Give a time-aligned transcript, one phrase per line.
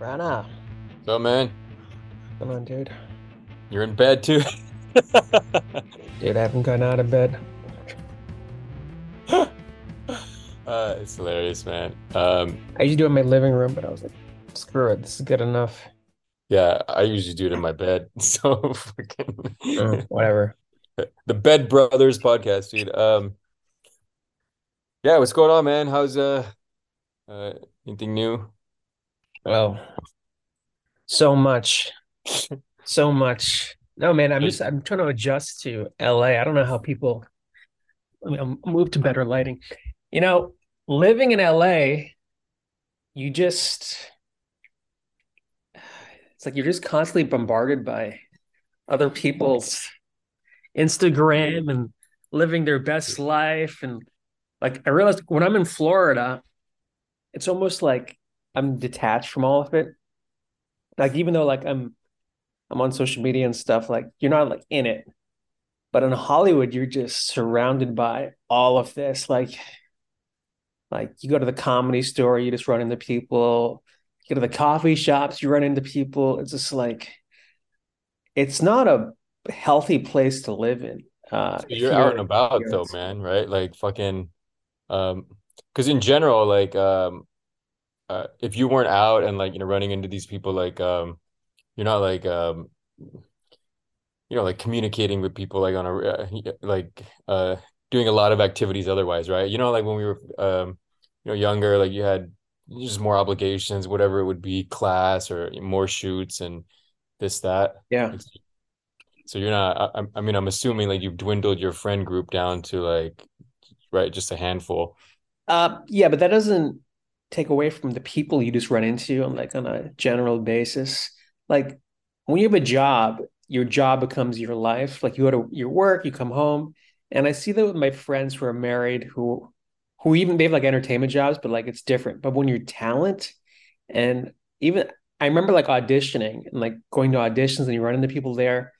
[0.00, 0.46] Rana.
[1.04, 1.50] So man,
[2.38, 2.90] Come on, dude.
[3.70, 4.40] you're in bed too.
[6.20, 7.38] Dude, I haven't gotten out of bed.
[9.28, 9.46] uh,
[10.66, 11.94] it's hilarious, man.
[12.14, 14.12] Um, I usually do it in my living room, but I was like,
[14.54, 15.86] screw it, this is good enough.
[16.48, 18.08] yeah, I usually do it in my bed.
[18.20, 20.56] So fucking Uh, whatever.
[21.26, 22.94] the Bed Brothers podcast, dude.
[22.94, 23.36] Um,
[25.02, 25.86] yeah, what's going on, man?
[25.88, 26.44] How's uh,
[27.28, 27.52] uh,
[27.86, 28.50] anything new?
[29.44, 29.80] Well,
[31.06, 31.90] so much,
[32.84, 33.76] so much.
[33.96, 36.38] No, man, I'm just I'm trying to adjust to LA.
[36.40, 37.24] I don't know how people
[38.26, 39.60] I mean, move to better lighting.
[40.10, 40.54] You know,
[40.86, 42.12] living in LA,
[43.14, 44.10] you just
[45.74, 48.20] it's like you're just constantly bombarded by
[48.88, 49.88] other people's
[50.76, 51.92] Instagram and
[52.32, 53.80] living their best life.
[53.82, 54.02] And
[54.60, 56.42] like I realized when I'm in Florida,
[57.32, 58.18] it's almost like
[58.54, 59.88] I'm detached from all of it.
[60.98, 61.94] Like even though like I'm
[62.70, 65.04] I'm on social media and stuff, like you're not like in it.
[65.92, 69.28] But in Hollywood, you're just surrounded by all of this.
[69.28, 69.58] Like,
[70.90, 73.82] like you go to the comedy store, you just run into people.
[74.28, 76.38] You go to the coffee shops, you run into people.
[76.38, 77.10] It's just like
[78.34, 79.12] it's not a
[79.50, 81.04] healthy place to live in.
[81.30, 83.48] Uh, So if you're out and about though, man, right?
[83.48, 84.30] Like fucking,
[84.88, 85.26] um,
[85.72, 87.26] because in general, like, um,
[88.10, 91.18] uh, if you weren't out and like you know running into these people, like, um,
[91.76, 96.28] you're not like, um, you know, like communicating with people like on a uh,
[96.60, 97.56] like uh
[97.92, 99.48] doing a lot of activities otherwise, right?
[99.48, 100.78] You know, like when we were um,
[101.24, 102.32] you know, younger, like you had
[102.80, 106.64] just more obligations, whatever it would be, class or more shoots and
[107.20, 107.74] this that.
[107.90, 108.16] Yeah.
[109.26, 109.92] So you're not.
[109.94, 113.24] I, I mean, I'm assuming like you've dwindled your friend group down to like,
[113.92, 114.96] right, just a handful.
[115.46, 116.80] Uh, yeah, but that doesn't
[117.30, 121.10] take away from the people you just run into on like on a general basis.
[121.48, 121.78] Like
[122.26, 125.02] when you have a job, your job becomes your life.
[125.02, 126.74] Like you go to your work, you come home,
[127.10, 129.52] and I see that with my friends who are married who
[130.02, 132.22] who even they have like entertainment jobs, but like it's different.
[132.22, 133.32] But when you're talent,
[133.88, 134.88] and even
[135.20, 138.72] I remember like auditioning and like going to auditions and you run into people there.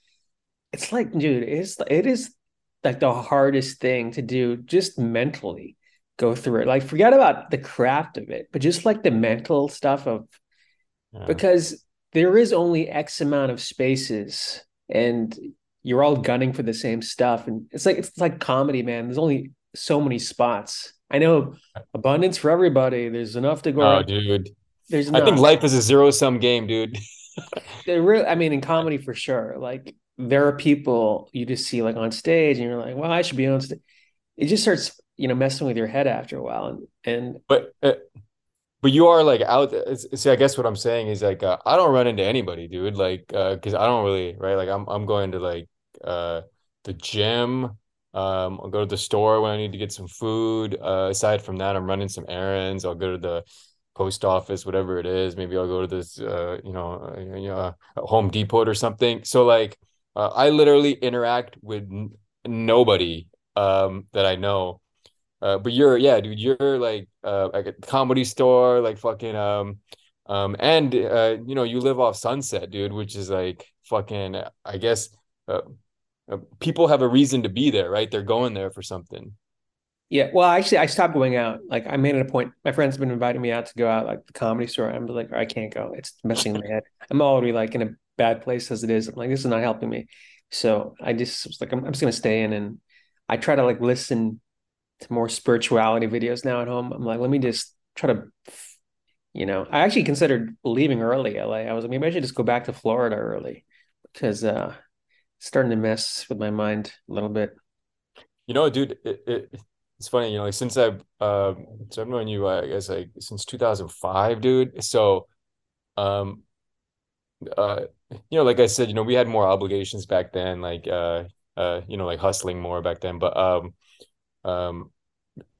[0.72, 2.34] It's like, dude, it's it is
[2.82, 5.76] like the hardest thing to do just mentally
[6.20, 6.66] go through it.
[6.68, 10.26] Like forget about the craft of it, but just like the mental stuff of
[11.12, 11.24] Yeah.
[11.26, 15.26] because there is only X amount of spaces and
[15.82, 17.48] you're all gunning for the same stuff.
[17.48, 19.06] And it's like it's like comedy, man.
[19.06, 20.92] There's only so many spots.
[21.10, 21.54] I know
[21.94, 23.08] abundance for everybody.
[23.08, 24.50] There's enough to go Oh, dude.
[24.90, 26.98] There's I think life is a zero sum game, dude.
[27.86, 29.56] There really, I mean, in comedy for sure.
[29.58, 33.22] Like there are people you just see like on stage and you're like, well, I
[33.22, 33.80] should be on stage.
[34.36, 36.66] It just starts, you know, messing with your head after a while.
[36.66, 38.00] And and But uh,
[38.82, 39.74] but you are like out.
[40.14, 42.96] See, I guess what I'm saying is like uh, I don't run into anybody, dude.
[42.96, 44.54] Like, uh, because I don't really, right?
[44.54, 45.68] Like, I'm I'm going to like
[46.02, 46.40] uh
[46.84, 47.64] the gym.
[48.12, 50.76] Um, I'll go to the store when I need to get some food.
[50.80, 52.84] Uh, aside from that, I'm running some errands.
[52.84, 53.44] I'll go to the
[53.94, 55.36] post office, whatever it is.
[55.36, 58.74] Maybe I'll go to this, uh, you know, uh, you know, uh, Home Depot or
[58.74, 59.22] something.
[59.24, 59.76] So like,
[60.16, 62.10] uh, I literally interact with n
[62.46, 64.80] nobody um that I know.
[65.42, 69.78] Uh, but you're yeah, dude, you're like uh like a comedy store, like fucking um
[70.26, 74.76] um and uh you know, you live off Sunset, dude, which is like fucking I
[74.78, 75.08] guess
[75.48, 75.62] uh,
[76.30, 78.10] uh, people have a reason to be there, right?
[78.10, 79.32] They're going there for something.
[80.10, 81.60] yeah, well, actually, I stopped going out.
[81.68, 82.52] Like I made it a point.
[82.64, 84.90] My friends have been inviting me out to go out, like the comedy store.
[84.90, 85.94] I'm like, I can't go.
[85.96, 86.82] It's messing my head.
[87.10, 89.08] I'm already like in a bad place as it is.
[89.08, 90.08] I'm like, this is not helping me.
[90.50, 92.78] So I just was like, I'm, I'm just gonna stay in, and
[93.28, 94.40] I try to like listen
[95.00, 96.92] to more spirituality videos now at home.
[96.92, 98.24] I'm like, let me just try to,
[99.32, 101.58] you know, I actually considered leaving early LA.
[101.58, 103.64] I was like, maybe I should just go back to Florida early
[104.12, 104.74] because uh
[105.38, 107.54] starting to mess with my mind a little bit.
[108.46, 109.60] You know, dude, it, it
[109.98, 111.54] it's funny, you know, like since I've uh
[111.90, 114.82] so I've known you uh, I guess like since 2005, dude.
[114.82, 115.26] So
[115.96, 116.42] um
[117.56, 120.86] uh you know, like I said, you know, we had more obligations back then, like
[120.88, 121.24] uh
[121.56, 123.74] uh you know, like hustling more back then, but um
[124.44, 124.90] um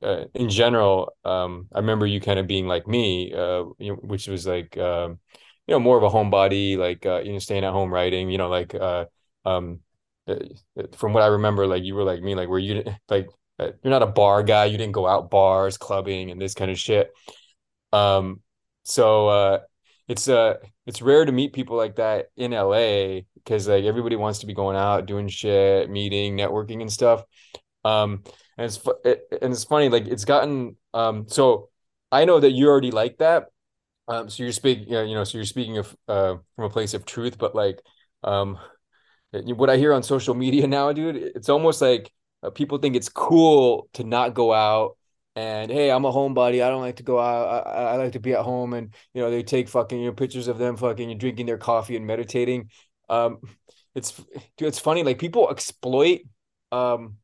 [0.03, 3.95] uh, in general, um, I remember you kind of being like me, uh, you know,
[3.97, 5.19] which was like, um,
[5.67, 8.39] you know, more of a homebody, like, uh, you know, staying at home writing, you
[8.39, 9.07] know, like, uh,
[9.45, 9.81] um,
[10.27, 10.37] uh,
[10.97, 13.29] from what I remember, like you were like me, like where you like,
[13.59, 16.71] uh, you're not a bar guy, you didn't go out bars, clubbing, and this kind
[16.71, 17.11] of shit.
[17.93, 18.41] Um,
[18.85, 19.61] so
[20.11, 20.57] it's uh,
[20.87, 24.55] it's rare to meet people like that in LA because like everybody wants to be
[24.55, 27.23] going out, doing shit, meeting, networking, and stuff.
[27.85, 28.25] Um,
[28.61, 31.27] and it's it, and it's funny, like it's gotten um.
[31.29, 31.71] So
[32.13, 33.47] I know that you already like that.
[34.07, 37.07] Um, so you're speaking, you know, so you're speaking of uh, from a place of
[37.07, 37.81] truth, but like,
[38.23, 38.59] um,
[39.33, 42.13] what I hear on social media now, dude, it's almost like
[42.43, 44.97] uh, people think it's cool to not go out.
[45.37, 46.63] And hey, I'm a homebody.
[46.63, 47.67] I don't like to go out.
[47.67, 48.75] I, I like to be at home.
[48.75, 51.97] And you know, they take fucking you know pictures of them fucking drinking their coffee
[51.97, 52.69] and meditating.
[53.09, 53.39] Um,
[53.95, 54.13] it's
[54.59, 55.03] dude, it's funny.
[55.03, 56.21] Like people exploit
[56.73, 57.17] um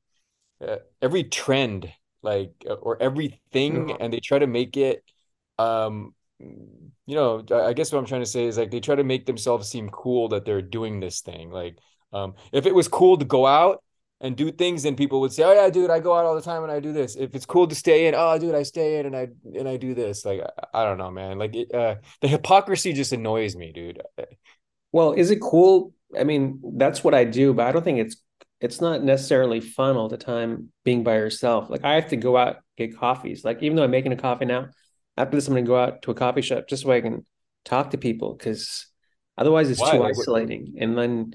[0.61, 1.93] uh, every trend,
[2.23, 5.03] like uh, or everything, and they try to make it
[5.59, 9.05] um you know, I guess what I'm trying to say is like they try to
[9.05, 11.51] make themselves seem cool that they're doing this thing.
[11.51, 11.79] Like,
[12.13, 13.83] um, if it was cool to go out
[14.21, 16.43] and do things, then people would say, "Oh yeah, dude, I go out all the
[16.43, 18.99] time and I do this." If it's cool to stay in, oh, dude, I stay
[18.99, 20.25] in and I and I do this.
[20.25, 21.39] Like, I, I don't know, man.
[21.39, 24.03] Like, it, uh, the hypocrisy just annoys me, dude.
[24.93, 25.95] Well, is it cool?
[26.19, 28.17] I mean, that's what I do, but I don't think it's
[28.61, 31.69] it's not necessarily fun all the time being by yourself.
[31.69, 33.45] Like, I have to go out get coffees.
[33.45, 34.69] Like, even though I'm making a coffee now
[35.17, 37.25] after this, I'm going to go out to a coffee shop just so I can
[37.65, 38.87] talk to people because
[39.37, 39.97] otherwise it's Why?
[39.97, 40.75] too isolating.
[40.79, 41.35] And then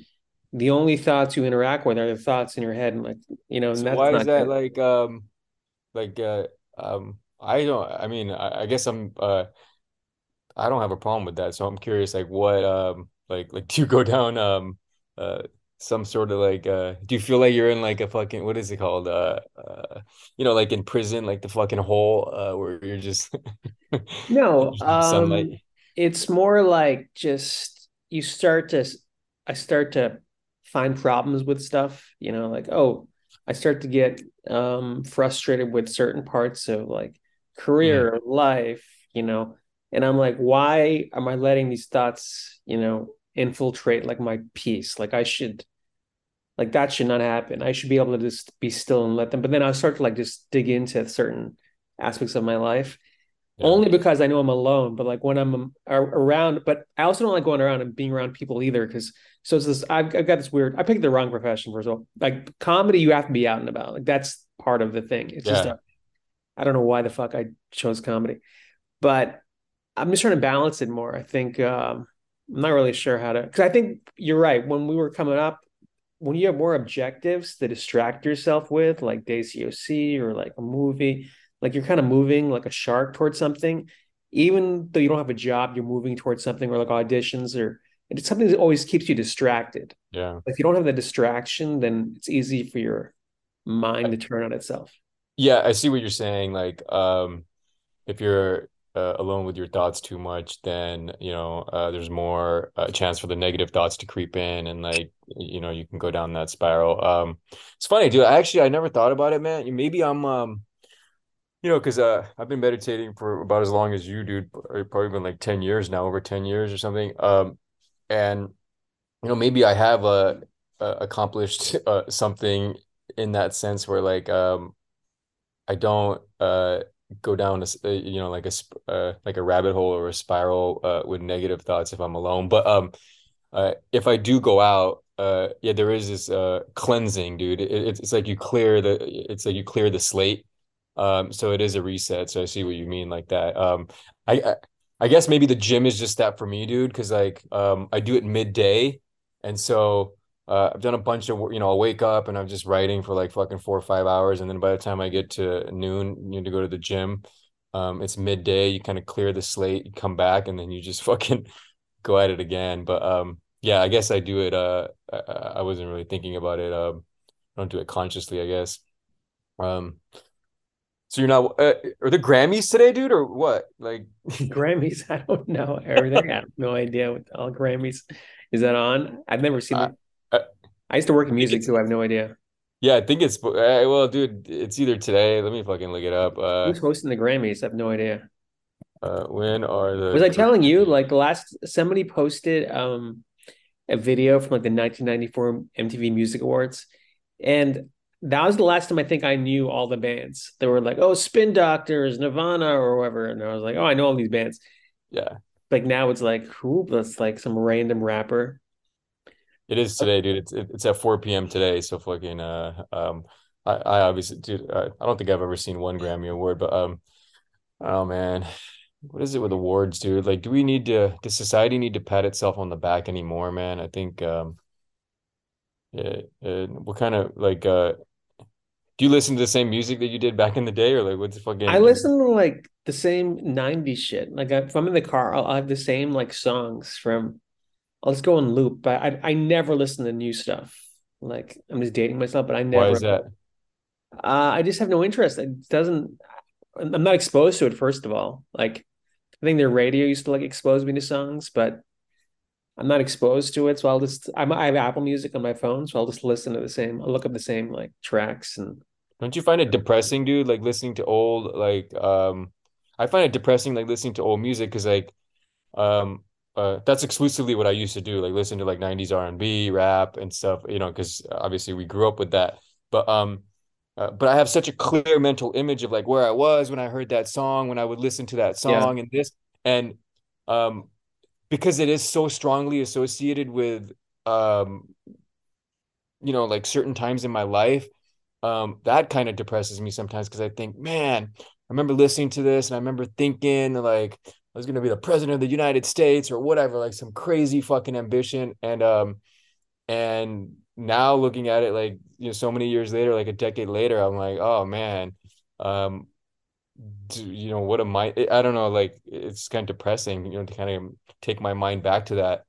[0.53, 2.93] the only thoughts you interact with are the thoughts in your head.
[2.93, 3.17] And like,
[3.49, 4.47] you know, so why is that good.
[4.47, 5.23] like, um,
[5.93, 6.47] like, uh,
[6.77, 9.45] um, I don't, I mean, I, I guess I'm, uh,
[10.55, 11.55] I don't have a problem with that.
[11.55, 14.77] So I'm curious, like, what, um, like, like, do you go down, um,
[15.17, 15.43] uh,
[15.81, 18.55] some sort of like uh do you feel like you're in like a fucking what
[18.55, 19.07] is it called?
[19.07, 20.01] Uh, uh
[20.37, 23.35] you know like in prison like the fucking hole uh where you're just
[24.29, 25.51] no um
[25.95, 28.85] it's more like just you start to
[29.47, 30.19] i start to
[30.65, 33.07] find problems with stuff you know like oh
[33.47, 37.19] i start to get um frustrated with certain parts of like
[37.57, 38.19] career mm.
[38.25, 39.55] life you know
[39.91, 44.99] and i'm like why am i letting these thoughts you know infiltrate like my peace?
[44.99, 45.63] Like i should
[46.61, 47.63] like that should not happen.
[47.63, 49.41] I should be able to just be still and let them.
[49.41, 51.57] But then I start to like just dig into certain
[51.99, 52.99] aspects of my life,
[53.57, 53.65] yeah.
[53.65, 54.95] only because I know I'm alone.
[54.95, 58.33] But like when I'm around, but I also don't like going around and being around
[58.33, 58.85] people either.
[58.85, 59.11] Because
[59.41, 59.83] so it's this.
[59.89, 60.75] I've, I've got this weird.
[60.77, 62.07] I picked the wrong profession first of all.
[62.19, 63.93] Like comedy, you have to be out and about.
[63.93, 65.31] Like that's part of the thing.
[65.31, 65.63] It's yeah.
[65.63, 65.79] just
[66.55, 68.41] I don't know why the fuck I chose comedy,
[69.01, 69.41] but
[69.97, 71.15] I'm just trying to balance it more.
[71.15, 72.05] I think um,
[72.53, 73.41] I'm not really sure how to.
[73.41, 74.65] Because I think you're right.
[74.65, 75.59] When we were coming up
[76.21, 81.29] when you have more objectives to distract yourself with, like DayCOC or like a movie,
[81.63, 83.89] like you're kind of moving like a shark towards something,
[84.31, 87.81] even though you don't have a job, you're moving towards something or like auditions or
[88.11, 89.95] it's something that always keeps you distracted.
[90.11, 90.41] Yeah.
[90.45, 93.13] If you don't have the distraction, then it's easy for your
[93.65, 94.93] mind to turn on itself.
[95.37, 96.53] Yeah, I see what you're saying.
[96.53, 97.45] Like, um,
[98.05, 102.71] if you're uh, alone with your thoughts too much, then you know uh, there's more
[102.75, 105.99] uh, chance for the negative thoughts to creep in, and like you know you can
[105.99, 107.03] go down that spiral.
[107.03, 107.37] Um,
[107.77, 108.23] it's funny, dude.
[108.23, 109.73] Actually I never thought about it, man.
[109.75, 110.61] Maybe I'm um,
[111.61, 114.51] you know, because uh, I've been meditating for about as long as you, dude.
[114.51, 117.13] Probably been like ten years now, over ten years or something.
[117.19, 117.57] Um,
[118.09, 118.49] and
[119.23, 120.35] you know maybe I have uh,
[120.79, 122.75] accomplished uh, something
[123.17, 124.73] in that sense where like um,
[125.67, 126.79] I don't uh
[127.21, 128.51] go down a uh, you know like a
[128.91, 132.49] uh, like a rabbit hole or a spiral uh, with negative thoughts if I'm alone.
[132.49, 132.91] But um,
[133.53, 137.61] uh, if I do go out, uh, yeah, there is this uh cleansing, dude.
[137.61, 138.97] It, it's it's like you clear the
[139.31, 140.45] it's like you clear the slate.
[140.97, 142.29] Um, so it is a reset.
[142.29, 143.57] So I see what you mean like that.
[143.57, 143.87] Um,
[144.27, 144.55] I I,
[145.01, 147.99] I guess maybe the gym is just that for me, dude, because like um I
[147.99, 148.99] do it midday,
[149.43, 150.13] and so
[150.51, 153.03] uh, I've done a bunch of you know I'll wake up and I'm just writing
[153.03, 155.71] for like fucking four or five hours, and then by the time I get to
[155.71, 157.23] noon, you need to go to the gym.
[157.73, 158.67] Um, it's midday.
[158.67, 161.47] You kind of clear the slate, you come back, and then you just fucking
[162.03, 162.83] go at it again.
[162.83, 164.53] But um, yeah, I guess I do it.
[164.53, 166.73] Uh, I, I wasn't really thinking about it.
[166.73, 167.05] Um,
[167.55, 168.79] I don't do it consciously, I guess.
[169.57, 169.99] Um,
[171.07, 173.69] so you're not uh, are the Grammys today, dude, or what?
[173.79, 175.03] Like Grammys?
[175.09, 176.29] I don't know everything.
[176.29, 178.01] I have no idea what all Grammys
[178.51, 179.23] is that on.
[179.29, 179.77] I've never seen.
[179.77, 179.91] Uh,
[180.91, 181.77] I used to work in music too.
[181.77, 182.35] I have no idea.
[182.81, 184.47] Yeah, I think it's uh, well, dude.
[184.49, 185.41] It's either today.
[185.41, 186.37] Let me fucking look it up.
[186.37, 187.63] Uh, Who's hosting the Grammys?
[187.63, 188.29] I have no idea.
[189.01, 190.13] Uh, when are the?
[190.13, 193.23] Was I telling you like last somebody posted um
[193.87, 196.87] a video from like the 1994 MTV Music Awards,
[197.41, 197.89] and
[198.23, 200.53] that was the last time I think I knew all the bands.
[200.59, 203.93] They were like, "Oh, Spin Doctors, Nirvana, or whatever," and I was like, "Oh, I
[203.93, 204.59] know all these bands."
[205.09, 205.37] Yeah.
[205.69, 206.87] Like now it's like who?
[206.89, 208.60] That's like some random rapper.
[209.71, 210.37] It is today, dude.
[210.37, 211.47] It's it's at 4 p.m.
[211.47, 211.81] today.
[211.81, 213.23] So fucking uh um
[213.65, 216.73] I, I obviously dude I, I don't think I've ever seen one Grammy award, but
[216.73, 217.01] um
[217.79, 218.45] oh man.
[219.01, 220.25] What is it with awards, dude?
[220.25, 223.51] Like, do we need to does society need to pat itself on the back anymore,
[223.51, 223.79] man?
[223.79, 224.57] I think um
[225.93, 226.21] yeah,
[226.67, 227.93] what kind of like uh
[228.97, 231.03] Do you listen to the same music that you did back in the day, or
[231.03, 231.67] like what's the fucking?
[231.67, 234.31] I listen to like the same 90s shit.
[234.33, 237.39] Like if I'm in the car, I'll have the same like songs from
[238.03, 238.81] I'll just go on loop.
[238.81, 240.77] But I I never listen to new stuff.
[241.21, 243.23] Like I'm just dating myself, but I never Why is that?
[244.13, 245.37] uh, I just have no interest.
[245.37, 246.19] It doesn't
[246.77, 248.45] I'm not exposed to it, first of all.
[248.53, 248.85] Like
[249.41, 251.81] I think their radio used to like expose me to songs, but
[252.77, 253.79] I'm not exposed to it.
[253.79, 256.53] So I'll just I'm, I have Apple Music on my phone, so I'll just listen
[256.53, 257.01] to the same.
[257.01, 258.81] I'll look up the same like tracks and
[259.19, 260.47] Don't you find it depressing, dude?
[260.47, 262.51] Like listening to old, like um,
[262.97, 265.13] I find it depressing, like listening to old music, because like
[265.75, 266.23] um,
[266.55, 270.17] uh, that's exclusively what I used to do, like listen to like '90s R&B, rap,
[270.17, 270.63] and stuff.
[270.67, 272.59] You know, because obviously we grew up with that.
[272.91, 273.43] But um,
[273.97, 276.79] uh, but I have such a clear mental image of like where I was when
[276.79, 278.79] I heard that song, when I would listen to that yeah.
[278.81, 279.31] song, and this,
[279.63, 279.95] and
[280.47, 280.89] um,
[281.49, 283.91] because it is so strongly associated with
[284.25, 284.89] um,
[286.23, 287.87] you know, like certain times in my life
[288.43, 292.41] um, that kind of depresses me sometimes because I think, man, I remember listening to
[292.43, 294.17] this and I remember thinking like
[294.53, 297.61] I was gonna be the president of the United States or whatever, like some crazy
[297.61, 298.53] fucking ambition.
[298.61, 299.21] And um
[299.87, 303.69] and now looking at it like you know so many years later, like a decade
[303.69, 305.13] later, I'm like, oh man,
[305.59, 306.07] um
[307.07, 310.39] do, you know what am I I don't know, like it's kind of depressing, you
[310.39, 312.45] know, to kind of take my mind back to that.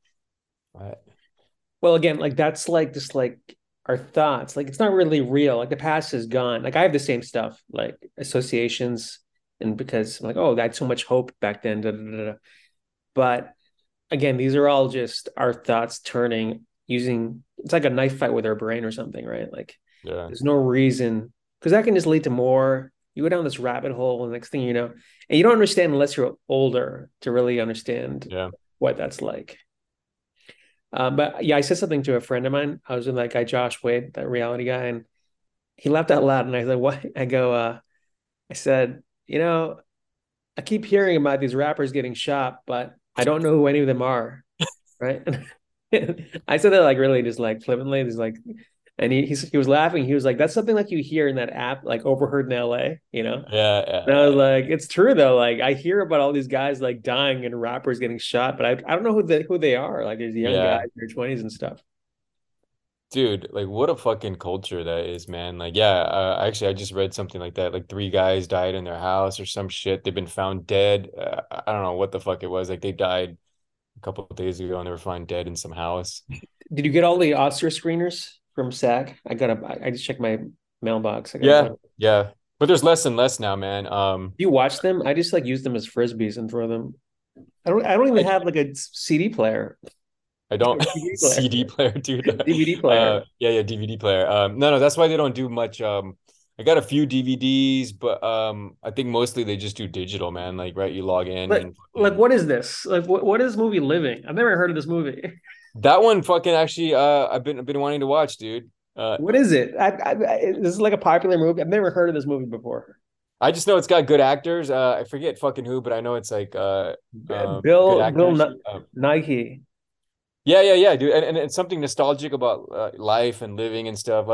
[1.81, 3.39] well again, like that's like just like
[3.87, 4.57] our thoughts.
[4.57, 5.57] Like it's not really real.
[5.57, 6.63] Like the past is gone.
[6.63, 9.19] Like I have the same stuff, like associations,
[9.63, 11.81] and because I'm like, oh, that's so much hope back then.
[11.81, 12.33] Da, da, da,
[13.15, 13.55] but
[14.11, 17.43] again, these are all just our thoughts turning using.
[17.59, 19.53] It's like a knife fight with our brain or something, right?
[19.53, 22.93] Like yeah, there's no reason because that can just lead to more.
[23.15, 24.93] You go down this rabbit hole, and next thing you know,
[25.29, 28.51] and you don't understand unless you're older to really understand yeah.
[28.79, 29.59] what that's like.
[30.95, 32.81] Um, but yeah, I said something to a friend of mine.
[32.87, 35.05] I was with that guy Josh Wade, that reality guy, and
[35.77, 36.47] he laughed out loud.
[36.47, 37.79] And I said, "What?" I go, uh,
[38.51, 39.81] "I said, you know,
[40.57, 43.87] I keep hearing about these rappers getting shot, but I don't know who any of
[43.87, 44.45] them are,
[45.01, 45.23] right?"
[46.49, 48.03] I said that like really just like flippantly.
[48.05, 48.37] He's like,
[48.99, 50.05] and he he was laughing.
[50.05, 53.01] He was like, "That's something like you hear in that app, like overheard in L.A."
[53.13, 53.45] You know?
[53.51, 54.05] Yeah, yeah.
[54.07, 55.37] And I was like, "It's true though.
[55.37, 58.71] Like I hear about all these guys like dying and rappers getting shot, but I
[58.87, 60.05] I don't know who the who they are.
[60.05, 60.79] Like there's young Yeah.
[60.79, 61.83] guys in their twenties and stuff."
[63.13, 65.59] Dude, like what a fucking culture that is, man.
[65.59, 67.75] Like, yeah, uh, actually, I just read something like that.
[67.75, 70.03] Like three guys died in their house or some shit.
[70.03, 71.11] They've been found dead.
[71.17, 72.71] Uh, I don't know what the fuck it was.
[72.71, 73.37] Like they died
[73.99, 76.23] a couple of days ago and they were found dead in some house.
[76.73, 79.15] Did you get all the Oscar screeners from SAG?
[79.27, 79.79] I got a.
[79.85, 80.39] I just checked my
[80.81, 81.35] mailbox.
[81.35, 81.81] I got Yeah, bunch.
[81.99, 82.31] yeah.
[82.59, 83.93] But there's less and less now, man.
[83.93, 85.03] Um, you watch them?
[85.05, 86.95] I just like use them as frisbees and throw them.
[87.67, 87.85] I don't.
[87.85, 89.77] I don't even have like a CD player
[90.53, 92.25] I don't DVD player, CD player, dude.
[92.47, 93.23] DVD Uh, player.
[93.39, 94.27] yeah, yeah, DVD player.
[94.29, 95.81] Um, no, no, that's why they don't do much.
[95.81, 96.17] Um,
[96.59, 100.57] I got a few DVDs, but um, I think mostly they just do digital, man.
[100.57, 102.85] Like, right, you log in Like, and like what is this?
[102.87, 104.23] Like, what what is movie Living?
[104.29, 105.23] I've never heard of this movie.
[105.77, 108.71] That one fucking actually uh I've been I've been wanting to watch, dude.
[108.95, 109.75] Uh What is it?
[109.79, 111.63] I, I, I, this is like a popular movie.
[111.63, 112.99] I've never heard of this movie before.
[113.41, 114.71] I just know it's got good actors.
[114.71, 116.93] Uh I forget fucking who, but I know it's like uh
[117.31, 118.41] um Bill Bill actors.
[118.41, 119.63] Um, Nighy.
[120.45, 121.13] Yeah, yeah, yeah, dude.
[121.13, 124.27] And, and it's something nostalgic about uh, life and living and stuff.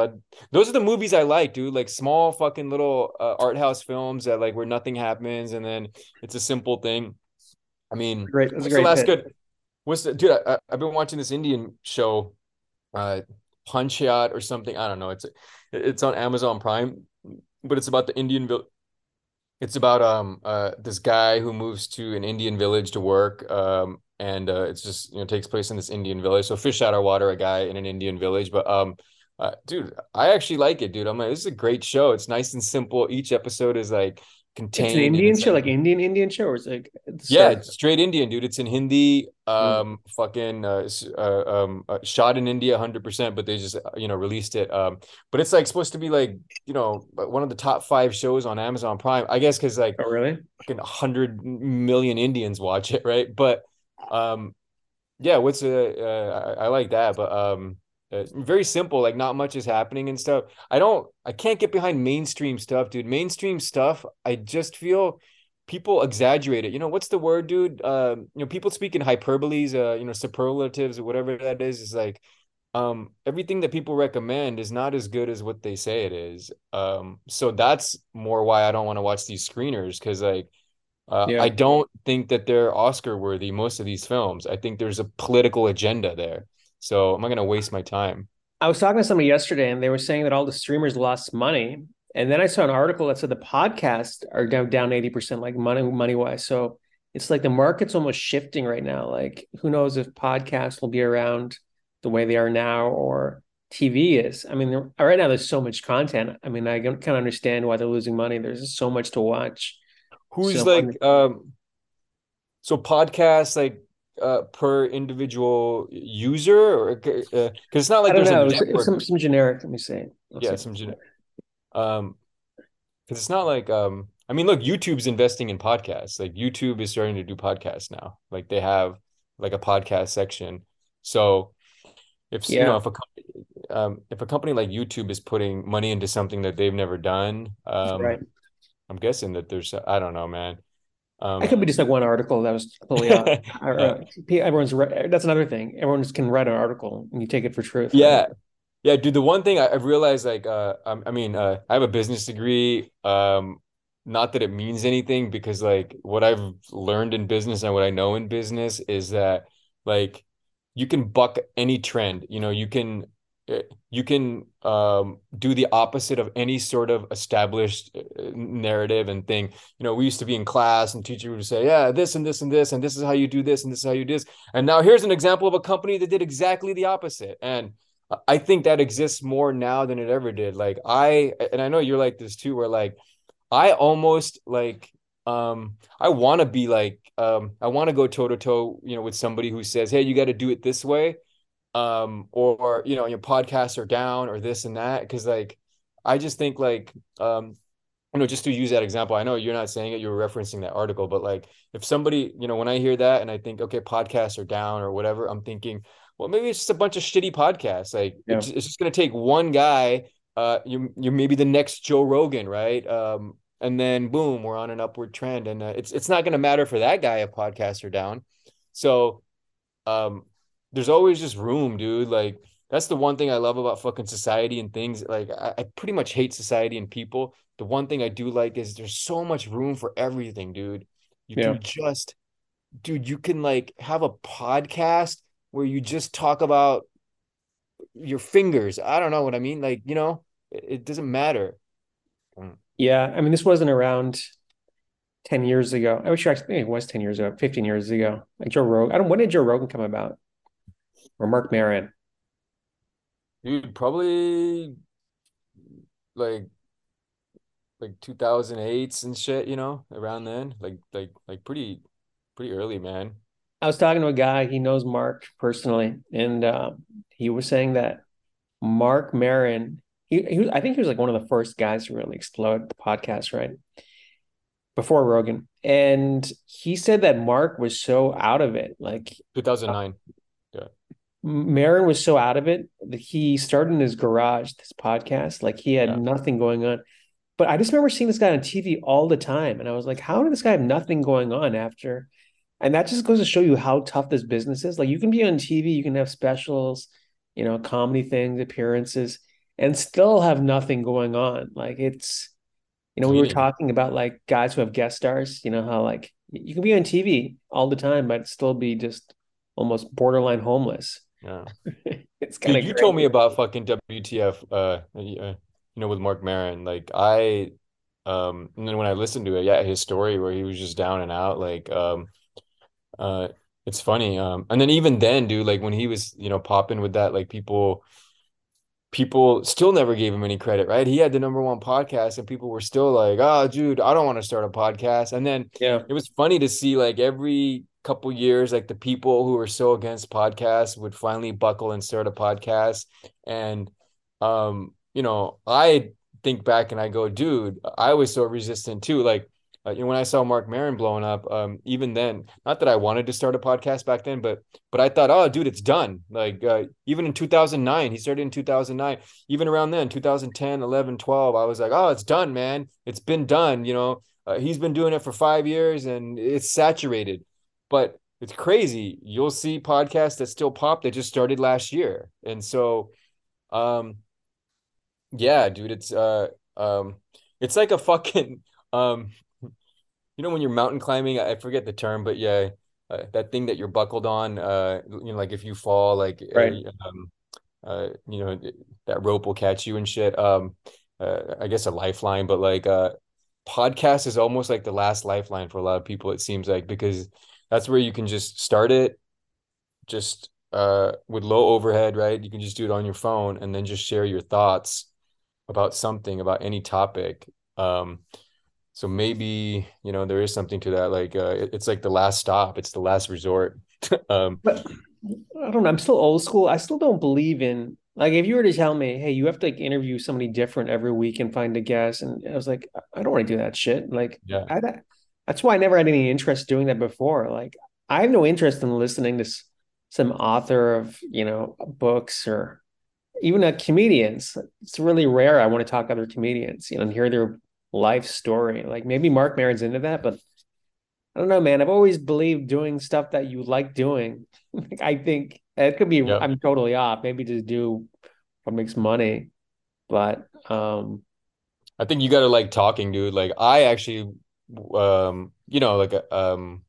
[0.52, 1.74] Those are the movies I like, dude.
[1.74, 5.88] Like small fucking little uh, art house films that like where nothing happens and then
[6.22, 7.14] it's a simple thing.
[7.92, 8.50] I mean, Great.
[8.50, 9.34] That's what's the last good?
[9.84, 10.38] What's the dude?
[10.46, 12.34] I, I've been watching this Indian show,
[12.94, 13.20] uh,
[13.68, 14.76] Panchayat or something.
[14.76, 15.10] I don't know.
[15.10, 15.26] It's
[15.72, 17.02] it's on Amazon Prime,
[17.64, 18.68] but it's about the Indian vil-
[19.60, 23.50] It's about um uh this guy who moves to an Indian village to work.
[23.50, 26.46] Um, and uh, it's just you know takes place in this Indian village.
[26.46, 28.50] So fish out of water, a guy in an Indian village.
[28.50, 28.96] But um,
[29.38, 31.06] uh, dude, I actually like it, dude.
[31.06, 32.12] I'm like, this is a great show.
[32.12, 33.06] It's nice and simple.
[33.10, 34.20] Each episode is like
[34.56, 34.88] contained.
[34.88, 37.50] It's an Indian it's show, like like Indian Indian show, or it's like the yeah,
[37.50, 38.44] it's straight Indian, dude.
[38.44, 39.28] It's in Hindi,
[39.60, 39.80] Mm.
[39.80, 44.14] um, fucking, uh, uh, um, uh, shot in India 100%, but they just, you know,
[44.14, 44.70] released it.
[44.72, 44.98] Um,
[45.30, 48.44] but it's like supposed to be like, you know, one of the top five shows
[48.46, 50.38] on Amazon Prime, I guess, because like Oh, really?
[50.58, 53.34] fucking 100 million Indians watch it, right?
[53.34, 53.62] But,
[54.10, 54.54] um,
[55.18, 57.76] yeah, what's uh, uh I, I like that, but um,
[58.12, 59.00] uh, very simple.
[59.00, 60.44] Like not much is happening and stuff.
[60.70, 63.06] I don't, I can't get behind mainstream stuff, dude.
[63.06, 65.20] Mainstream stuff, I just feel
[65.66, 66.72] people exaggerate it.
[66.72, 67.84] You know, what's the word, dude?
[67.84, 71.80] Um, you know, people speak in hyperboles, uh, you know, superlatives or whatever that is.
[71.80, 72.20] Is like,
[72.74, 76.50] um, everything that people recommend is not as good as what they say it is.
[76.72, 80.48] Um, so that's more why I don't want to watch these screeners because like.
[81.10, 84.46] Uh, I don't think that they're Oscar worthy, most of these films.
[84.46, 86.46] I think there's a political agenda there.
[86.80, 88.28] So I'm not gonna waste my time.
[88.60, 91.32] I was talking to somebody yesterday, and they were saying that all the streamers lost
[91.32, 91.84] money,
[92.14, 95.56] And then I saw an article that said the podcasts are down down 80% like
[95.56, 96.44] money money wise.
[96.46, 96.78] So
[97.14, 99.10] it's like the market's almost shifting right now.
[99.10, 101.58] Like who knows if podcasts will be around
[102.02, 104.46] the way they are now or TV is.
[104.48, 106.38] I mean, right now there's so much content.
[106.42, 108.38] I mean, I kind of understand why they're losing money.
[108.38, 109.77] There's so much to watch.
[110.42, 111.52] Who's so like um
[112.62, 113.82] so podcasts like
[114.20, 119.16] uh, per individual user or because uh, it's not like there's know, a some, some
[119.16, 120.08] generic let me say
[120.40, 120.98] yeah some generic
[121.72, 122.16] um
[123.06, 126.18] because it's not like um i mean look youtube's investing in podcasts.
[126.18, 128.18] Like youtube is starting to do podcasts now.
[128.30, 128.98] Like they have
[129.38, 130.62] like a podcast section.
[131.02, 131.52] So
[132.30, 132.60] if yeah.
[132.60, 136.42] you know if a um if a company like youtube is putting money into something
[136.42, 138.20] that they've never done um right.
[138.88, 140.58] I'm guessing that there's i don't know man
[141.20, 143.28] um, it could be just like one article that was totally out.
[143.60, 143.98] uh,
[144.30, 145.76] everyone's re- that's another thing.
[145.76, 147.92] Everyone can write an article and you take it for truth.
[147.92, 148.28] Yeah, right?
[148.84, 149.14] yeah, dude.
[149.14, 152.26] The one thing I, have realized, like, uh, I, mean, uh, I have a business
[152.26, 152.92] degree.
[153.02, 153.58] Um,
[154.06, 157.90] not that it means anything because, like, what I've learned in business and what I
[157.90, 159.46] know in business is that,
[159.84, 160.24] like,
[160.76, 162.26] you can buck any trend.
[162.30, 163.06] You know, you can
[163.90, 169.46] you can um, do the opposite of any sort of established uh, narrative and thing.
[169.78, 172.26] You know, we used to be in class and teacher would say, yeah, this and
[172.26, 174.04] this and this, and this is how you do this and this is how you
[174.04, 174.26] do this.
[174.54, 177.38] And now here's an example of a company that did exactly the opposite.
[177.40, 177.72] And
[178.26, 180.56] I think that exists more now than it ever did.
[180.56, 182.96] Like I, and I know you're like this too, where like
[183.50, 184.90] I almost like
[185.26, 188.96] um I want to be like um I want to go toe to toe, you
[188.96, 191.16] know, with somebody who says, "Hey, you got to do it this way."
[191.74, 195.00] Um or you know your podcasts are down or this and that.
[195.02, 195.58] Because like
[196.04, 197.54] i just think like um
[198.14, 200.60] you know just to use that example i know you're not saying it you're referencing
[200.62, 203.60] that article but like if somebody you know when i hear that and i think
[203.60, 205.82] okay podcasts are down or whatever i'm thinking
[206.18, 207.94] well maybe it's just a bunch of shitty podcasts.
[207.94, 208.36] Like yeah.
[208.36, 210.04] it's, it's just going to take one guy
[210.36, 212.86] uh you you're maybe the next joe rogan right?
[212.86, 216.32] Um and then boom we're on an upward trend and uh, it's it's not going
[216.32, 218.24] to matter for that guy if podcasts are down.
[218.72, 219.22] So
[219.86, 220.24] um
[220.72, 222.08] there's always just room, dude.
[222.08, 222.38] Like
[222.70, 225.04] that's the one thing I love about fucking society and things.
[225.06, 227.34] Like I, I, pretty much hate society and people.
[227.58, 230.86] The one thing I do like is there's so much room for everything, dude.
[231.26, 231.52] You yeah.
[231.52, 232.14] do just,
[232.82, 233.08] dude.
[233.08, 236.84] You can like have a podcast where you just talk about
[237.94, 238.78] your fingers.
[238.78, 239.60] I don't know what I mean.
[239.60, 241.56] Like you know, it, it doesn't matter.
[242.38, 242.56] Mm.
[242.76, 244.22] Yeah, I mean, this wasn't around
[245.24, 246.00] 10 years ago.
[246.04, 248.22] I wish I think it was 10 years ago, 15 years ago.
[248.38, 248.94] Like Joe Rogan.
[248.94, 250.18] I don't when did Joe Rogan come about?
[251.18, 251.92] Or Marc Maron?
[253.44, 254.76] Dude, probably
[256.14, 256.48] like
[257.80, 261.82] like 2008s and shit, you know, around then, like like like pretty
[262.36, 263.12] pretty early, man.
[263.60, 266.70] I was talking to a guy, he knows Marc personally, and uh,
[267.10, 268.02] he was saying that
[268.60, 271.86] Marc Maron, he, he was, I think he was like one of the first guys
[271.86, 273.50] to really explode the podcast, right?
[274.76, 275.48] Before Rogan.
[275.64, 279.94] And he said that Marc was so out of it, like 2009.
[281.22, 285.42] Maron was so out of it that he started in his garage this podcast.
[285.42, 285.96] Like he had yeah.
[285.96, 286.80] nothing going on.
[287.36, 289.60] But I just remember seeing this guy on TV all the time.
[289.60, 292.08] And I was like, how did this guy have nothing going on after?
[292.60, 294.78] And that just goes to show you how tough this business is.
[294.78, 296.88] Like you can be on TV, you can have specials,
[297.34, 299.20] you know, comedy things, appearances,
[299.56, 301.50] and still have nothing going on.
[301.54, 302.30] Like it's,
[302.96, 305.82] you know, we were talking about like guys who have guest stars, you know, how
[305.82, 309.14] like you can be on TV all the time, but still be just
[309.54, 311.00] almost borderline homeless.
[311.22, 311.44] Yeah.
[312.20, 315.36] it's kind of you told me about fucking WTF uh, uh you
[315.76, 317.52] know with Marc Maron like I
[318.06, 320.76] um and then when I listened to it yeah his story where he was just
[320.76, 322.06] down and out like um
[322.98, 323.28] uh
[323.66, 326.80] it's funny um and then even then dude like when he was you know popping
[326.80, 327.84] with that like people
[328.90, 330.86] people still never gave him any credit, right?
[330.86, 334.06] He had the number one podcast, and people were still like, "Oh, dude, I don't
[334.06, 337.64] want to start a podcast." And then, yeah, it was funny to see like every
[337.84, 342.06] couple years like the people who were so against podcasts would finally buckle and start
[342.06, 342.86] a podcast.
[343.26, 343.70] And
[344.20, 345.90] um you know i
[346.24, 349.02] think back and i go dude i was so resistant too.
[349.02, 349.28] Like
[349.66, 352.68] uh, you know, when i saw marc maron blowing up um even then not that
[352.68, 355.60] i wanted to start a podcast back then but but i thought oh dude it's
[355.60, 356.00] done.
[356.10, 361.34] Like uh, even in 2009 he started in 2009 even around then 2010 11 12
[361.36, 362.68] i was like oh it's done man.
[362.86, 364.02] It's been done you know?
[364.26, 367.24] Uh, he's been doing it for five years and it's saturated
[367.68, 368.98] but it's crazy.
[369.02, 372.10] You'll see podcasts that still pop that just started last year.
[372.24, 372.90] And so
[373.50, 373.96] um
[375.12, 376.96] yeah, dude, it's uh um
[377.40, 379.10] it's like a fucking um
[379.42, 382.50] you know when you're mountain climbing, I forget the term, but yeah,
[382.90, 386.22] uh, that thing that you're buckled on uh you know like if you fall like
[386.22, 386.64] uh, right.
[386.86, 387.10] um
[387.64, 388.40] uh you know
[388.86, 390.18] that rope will catch you and shit.
[390.18, 390.56] Um
[391.00, 392.90] uh, I guess a lifeline, but like uh
[393.48, 396.66] podcast is almost like the last lifeline for a lot of people, it seems like,
[396.66, 397.08] because
[397.50, 398.98] that's where you can just start it
[399.86, 402.22] just uh with low overhead, right?
[402.22, 404.86] You can just do it on your phone and then just share your thoughts
[405.48, 407.28] about something, about any topic.
[407.56, 408.00] Um
[408.72, 410.90] so maybe, you know, there is something to that.
[410.90, 413.58] Like uh it, it's like the last stop, it's the last resort.
[414.10, 414.66] um but
[415.40, 415.68] I don't know.
[415.68, 416.48] I'm still old school.
[416.48, 419.40] I still don't believe in like if you were to tell me, hey, you have
[419.40, 422.68] to like interview somebody different every week and find a guest, and I was like,
[422.94, 423.92] I don't want to do that shit.
[423.92, 424.60] Like, yeah, I,
[425.28, 427.30] that's why I never had any interest doing that before.
[427.30, 427.54] Like,
[427.86, 429.30] I have no interest in listening to
[429.90, 432.62] some author of you know books or
[433.20, 434.38] even a comedians.
[434.62, 435.38] It's really rare.
[435.38, 437.38] I want to talk to other comedians, you know, and hear their
[437.74, 438.62] life story.
[438.62, 440.18] Like maybe Marc Maron's into that, but
[441.14, 441.60] I don't know, man.
[441.60, 444.26] I've always believed doing stuff that you like doing.
[444.54, 445.98] like, I think it could be.
[445.98, 446.22] Yep.
[446.22, 447.02] I'm totally off.
[447.02, 447.86] Maybe just do
[448.44, 449.28] what makes money,
[449.90, 451.02] but um,
[451.78, 453.12] I think you got to like talking, dude.
[453.12, 454.10] Like I actually,
[454.74, 456.62] um, you know, like um,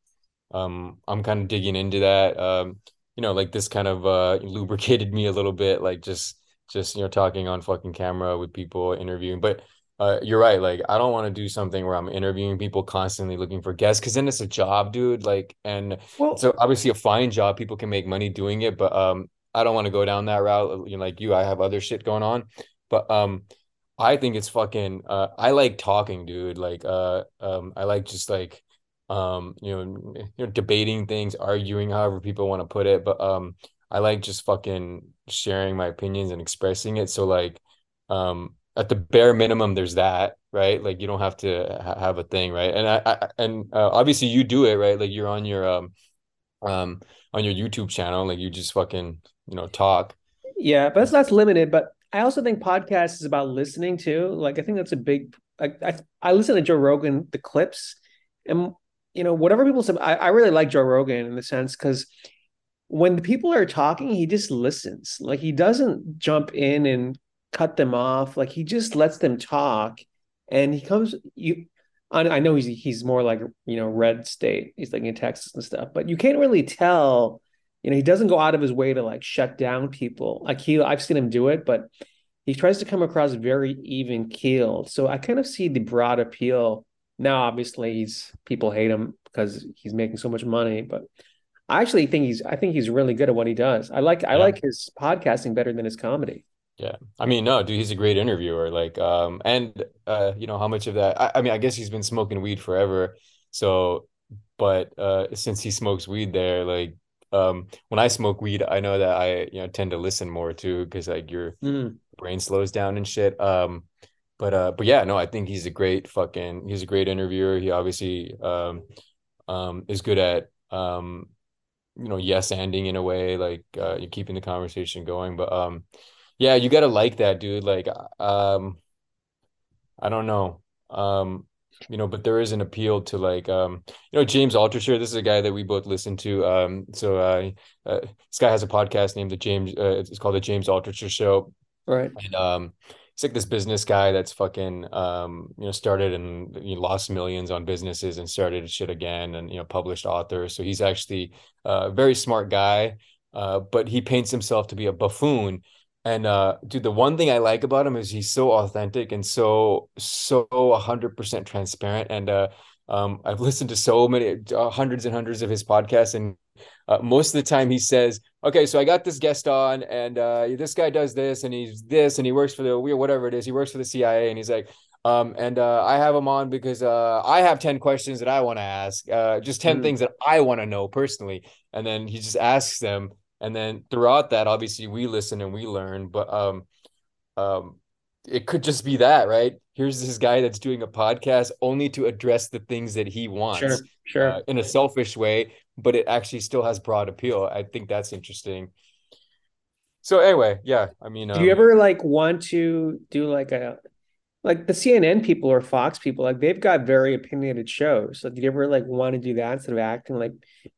[0.51, 2.39] um, I'm kind of digging into that.
[2.39, 2.77] Um,
[3.15, 6.37] you know, like this kind of uh lubricated me a little bit, like just
[6.69, 9.61] just you know talking on fucking camera with people interviewing, but
[9.99, 10.61] uh, you're right.
[10.61, 13.99] Like, I don't want to do something where I'm interviewing people constantly looking for guests
[13.99, 15.25] because then it's a job, dude.
[15.25, 17.57] Like, and well, so obviously a fine job.
[17.57, 20.37] People can make money doing it, but um, I don't want to go down that
[20.37, 20.87] route.
[20.87, 22.45] You know, like you, I have other shit going on,
[22.89, 23.43] but um,
[23.99, 25.03] I think it's fucking.
[25.07, 26.57] Uh, I like talking, dude.
[26.57, 28.63] Like, uh, um, I like just like,
[29.09, 33.05] um, you know, you know, debating things, arguing, however people want to put it.
[33.05, 33.55] But um,
[33.91, 37.09] I like just fucking sharing my opinions and expressing it.
[37.09, 37.59] So like,
[38.09, 42.17] um at the bare minimum there's that right like you don't have to ha- have
[42.17, 45.27] a thing right and i, I and uh, obviously you do it right like you're
[45.27, 45.93] on your um
[46.61, 47.01] um
[47.33, 50.15] on your youtube channel like you just fucking you know talk
[50.57, 54.59] yeah but that's that's limited but i also think podcast is about listening too like
[54.59, 57.95] i think that's a big like i, I listen to joe rogan the clips
[58.45, 58.73] and
[59.13, 62.07] you know whatever people say i, I really like joe rogan in the sense because
[62.87, 67.17] when the people are talking he just listens like he doesn't jump in and
[67.51, 68.37] cut them off.
[68.37, 69.99] Like he just lets them talk,
[70.51, 71.15] and he comes.
[71.35, 71.65] You,
[72.11, 74.73] I, know he's he's more like you know red state.
[74.77, 77.41] He's like in Texas and stuff, but you can't really tell.
[77.83, 80.41] You know, he doesn't go out of his way to like shut down people.
[80.43, 81.87] Like he, I've seen him do it, but
[82.45, 84.89] he tries to come across very even keeled.
[84.89, 86.85] So I kind of see the broad appeal.
[87.17, 91.03] Now, obviously, he's people hate him because he's making so much money, but
[91.67, 93.91] I actually think he's I think he's really good at what he does.
[93.91, 96.45] I like I like his podcasting better than his comedy.
[96.77, 96.95] Yeah.
[97.19, 98.71] I mean, no, dude, he's a great interviewer.
[98.71, 101.75] Like, um, and uh, you know, how much of that I, I mean, I guess
[101.75, 103.15] he's been smoking weed forever.
[103.51, 104.07] So,
[104.57, 106.95] but uh since he smokes weed there, like
[107.31, 110.53] um when I smoke weed, I know that I, you know, tend to listen more
[110.53, 111.95] too, because like your mm.
[112.17, 113.39] brain slows down and shit.
[113.39, 113.83] Um,
[114.37, 117.59] but uh, but yeah, no, I think he's a great fucking he's a great interviewer.
[117.59, 118.83] He obviously um
[119.47, 121.27] um is good at um
[121.97, 125.51] you know yes ending in a way like uh you're keeping the conversation going but
[125.51, 125.83] um
[126.39, 127.65] yeah, you gotta like that, dude.
[127.65, 127.87] Like,
[128.17, 128.77] um,
[130.01, 130.61] I don't know.
[130.89, 131.45] Um,
[131.87, 134.99] you know, but there is an appeal to like, um, you know, James Altucher.
[134.99, 136.45] This is a guy that we both listen to.
[136.45, 137.51] Um, so uh,
[137.85, 139.73] uh this guy has a podcast named the James.
[139.77, 141.53] Uh, it's called the James Altucher Show.
[141.87, 142.11] Right.
[142.23, 146.75] And um, he's like this business guy that's fucking um, you know, started and you
[146.75, 150.49] know, lost millions on businesses and started shit again, and you know, published author.
[150.49, 151.31] So he's actually
[151.65, 152.97] a very smart guy.
[153.31, 155.61] Uh, but he paints himself to be a buffoon
[156.05, 159.25] and uh, dude, the one thing I like about him is he's so authentic and
[159.25, 160.47] so so
[160.81, 162.07] hundred percent transparent.
[162.09, 162.47] And uh,
[162.87, 166.35] um, I've listened to so many uh, hundreds and hundreds of his podcasts, and
[166.87, 170.17] uh, most of the time he says, "Okay, so I got this guest on, and
[170.17, 173.33] uh, this guy does this, and he's this, and he works for the whatever it
[173.33, 173.45] is.
[173.45, 174.69] He works for the CIA, and he's like."
[175.05, 178.41] Um, and uh, I have him on because uh, I have 10 questions that I
[178.41, 179.81] want to ask, uh, just 10 mm.
[179.81, 181.45] things that I want to know personally.
[181.71, 185.65] And then he just asks them and then throughout that obviously we listen and we
[185.65, 186.63] learn but um
[187.37, 187.75] um
[188.27, 189.55] it could just be that right?
[189.73, 193.59] Here's this guy that's doing a podcast only to address the things that he wants
[193.59, 194.31] sure sure.
[194.31, 197.49] uh, in a selfish way but it actually still has broad appeal.
[197.51, 198.71] I think that's interesting.
[200.01, 203.77] So anyway yeah i mean do um, you ever like want to do like a
[204.43, 208.21] like the CNN people or Fox people, like they've got very opinionated shows.
[208.23, 210.31] Like, did you ever like want to do that instead of acting like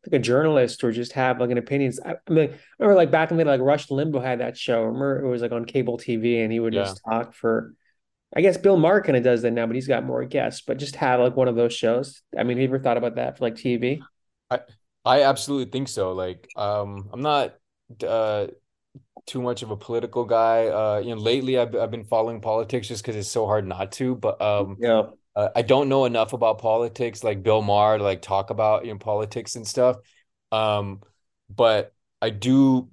[0.05, 1.99] like a journalist or just have like an opinions?
[2.03, 4.57] I, I mean, I remember like back in the day, like Rush Limbaugh had that
[4.57, 4.81] show.
[4.81, 6.83] I remember it was like on cable TV, and he would yeah.
[6.83, 7.75] just talk for.
[8.33, 10.61] I guess Bill Maher kind of does that now, but he's got more guests.
[10.65, 12.21] But just have like one of those shows.
[12.37, 13.99] I mean, have you ever thought about that for like TV?
[14.49, 14.61] I
[15.05, 16.13] I absolutely think so.
[16.13, 17.55] Like, um, I'm not
[18.07, 18.47] uh
[19.25, 20.67] too much of a political guy.
[20.67, 23.91] Uh, you know, lately I've I've been following politics just because it's so hard not
[23.93, 24.15] to.
[24.15, 25.11] But um, Yeah.
[25.35, 28.93] uh, I don't know enough about politics, like Bill Maher, to like talk about you
[28.93, 29.97] know politics and stuff.
[30.51, 31.01] Um,
[31.49, 32.89] but I do,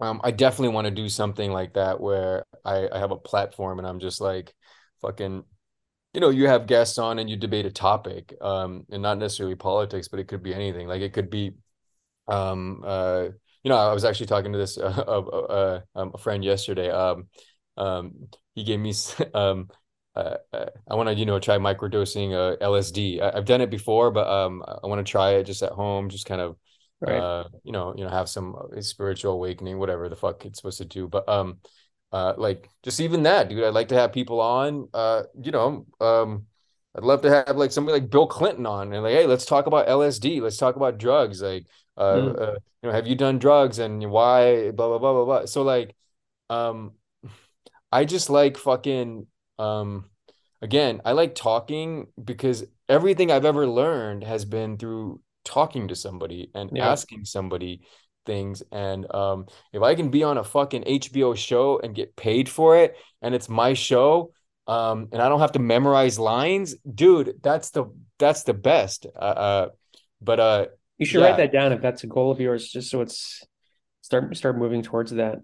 [0.00, 3.78] um, I definitely want to do something like that where I I have a platform
[3.80, 4.54] and I'm just like
[5.02, 5.44] fucking
[6.14, 9.54] you know, you have guests on and you debate a topic, um, and not necessarily
[9.54, 10.88] politics, but it could be anything.
[10.88, 11.52] Like it could be,
[12.28, 13.28] um, uh,
[13.66, 16.88] you know, I was actually talking to this uh, uh, uh, a friend yesterday.
[16.88, 17.26] Um,
[17.76, 18.94] um, he gave me,
[19.34, 19.68] um,
[20.14, 23.20] uh, uh, I want to, you know, try microdosing uh, LSD.
[23.20, 26.08] I, have done it before, but um, I want to try it just at home,
[26.08, 26.56] just kind of,
[27.00, 27.18] Right.
[27.18, 30.84] uh, you know, you know, have some spiritual awakening, whatever the fuck it's supposed to
[30.84, 31.08] do.
[31.08, 31.58] But um,
[32.12, 35.84] uh like just even that dude i'd like to have people on uh you know
[36.00, 36.46] um
[36.96, 39.66] i'd love to have like somebody like bill clinton on and like hey let's talk
[39.66, 42.38] about lsd let's talk about drugs like uh, Mm.
[42.38, 45.62] uh you know have you done drugs and why blah blah blah blah blah so
[45.62, 45.94] like
[46.50, 46.92] um
[47.92, 49.26] i just like fucking
[49.58, 50.04] um
[50.62, 56.50] again i like talking because everything i've ever learned has been through talking to somebody
[56.54, 56.90] and Yeah.
[56.90, 57.80] asking somebody
[58.24, 62.48] things and um if I can be on a fucking HBO show and get paid
[62.48, 64.32] for it and it's my show
[64.66, 67.84] um and I don't have to memorize lines dude that's the
[68.18, 69.68] that's the best uh, uh
[70.20, 70.66] but uh
[70.98, 71.22] You should Yeah.
[71.22, 73.44] write that down if that's a goal of yours, just so it's
[74.02, 75.38] start start moving towards that.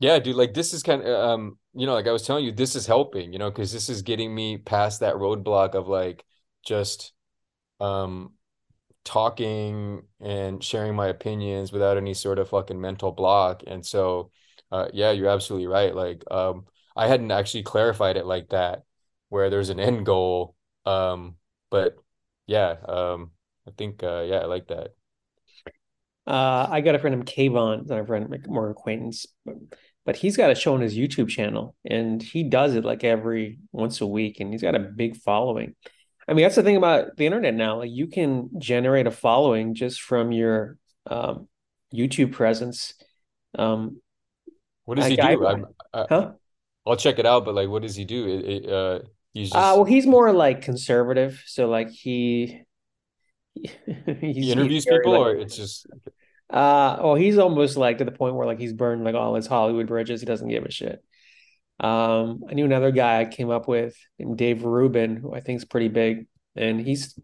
[0.00, 2.52] yeah dude like this is kind of um you know like I was telling you
[2.52, 6.24] this is helping you know because this is getting me past that roadblock of like
[6.64, 7.12] just
[7.80, 8.32] um
[9.04, 13.62] talking and sharing my opinions without any sort of fucking mental block.
[13.66, 14.30] And so,
[14.72, 15.94] uh, yeah, you're absolutely right.
[15.94, 18.84] Like, um, I hadn't actually clarified it like that,
[19.30, 20.56] where there's an end goal.
[20.86, 21.36] Um,
[21.70, 21.96] but
[22.46, 23.32] yeah, um,
[23.66, 24.94] I think, uh, yeah, I like that.
[26.26, 29.56] Uh, I got a friend named Kayvon, not a friend, like more acquaintance, but,
[30.04, 33.58] but he's got a show on his YouTube channel, and he does it like every
[33.72, 35.74] once a week, and he's got a big following.
[36.28, 37.78] I mean, that's the thing about the internet now.
[37.78, 41.48] Like, you can generate a following just from your um,
[41.92, 42.94] YouTube presence.
[43.58, 44.00] Um,
[44.84, 45.46] What does he do?
[45.46, 45.54] I-
[45.94, 46.32] I, huh?
[46.86, 48.26] I'll check it out, but like, what does he do?
[48.26, 49.00] It, it, uh,
[49.32, 52.62] he's just Uh, well, he's more like conservative, so like he
[54.20, 55.86] he interviews people, like, or it's just
[56.50, 59.46] Uh, oh, he's almost like to the point where like he's burned like all his
[59.46, 60.20] Hollywood bridges.
[60.20, 61.02] He doesn't give a shit.
[61.80, 65.58] Um, I knew another guy I came up with named Dave Rubin, who I think
[65.58, 67.18] is pretty big, and he's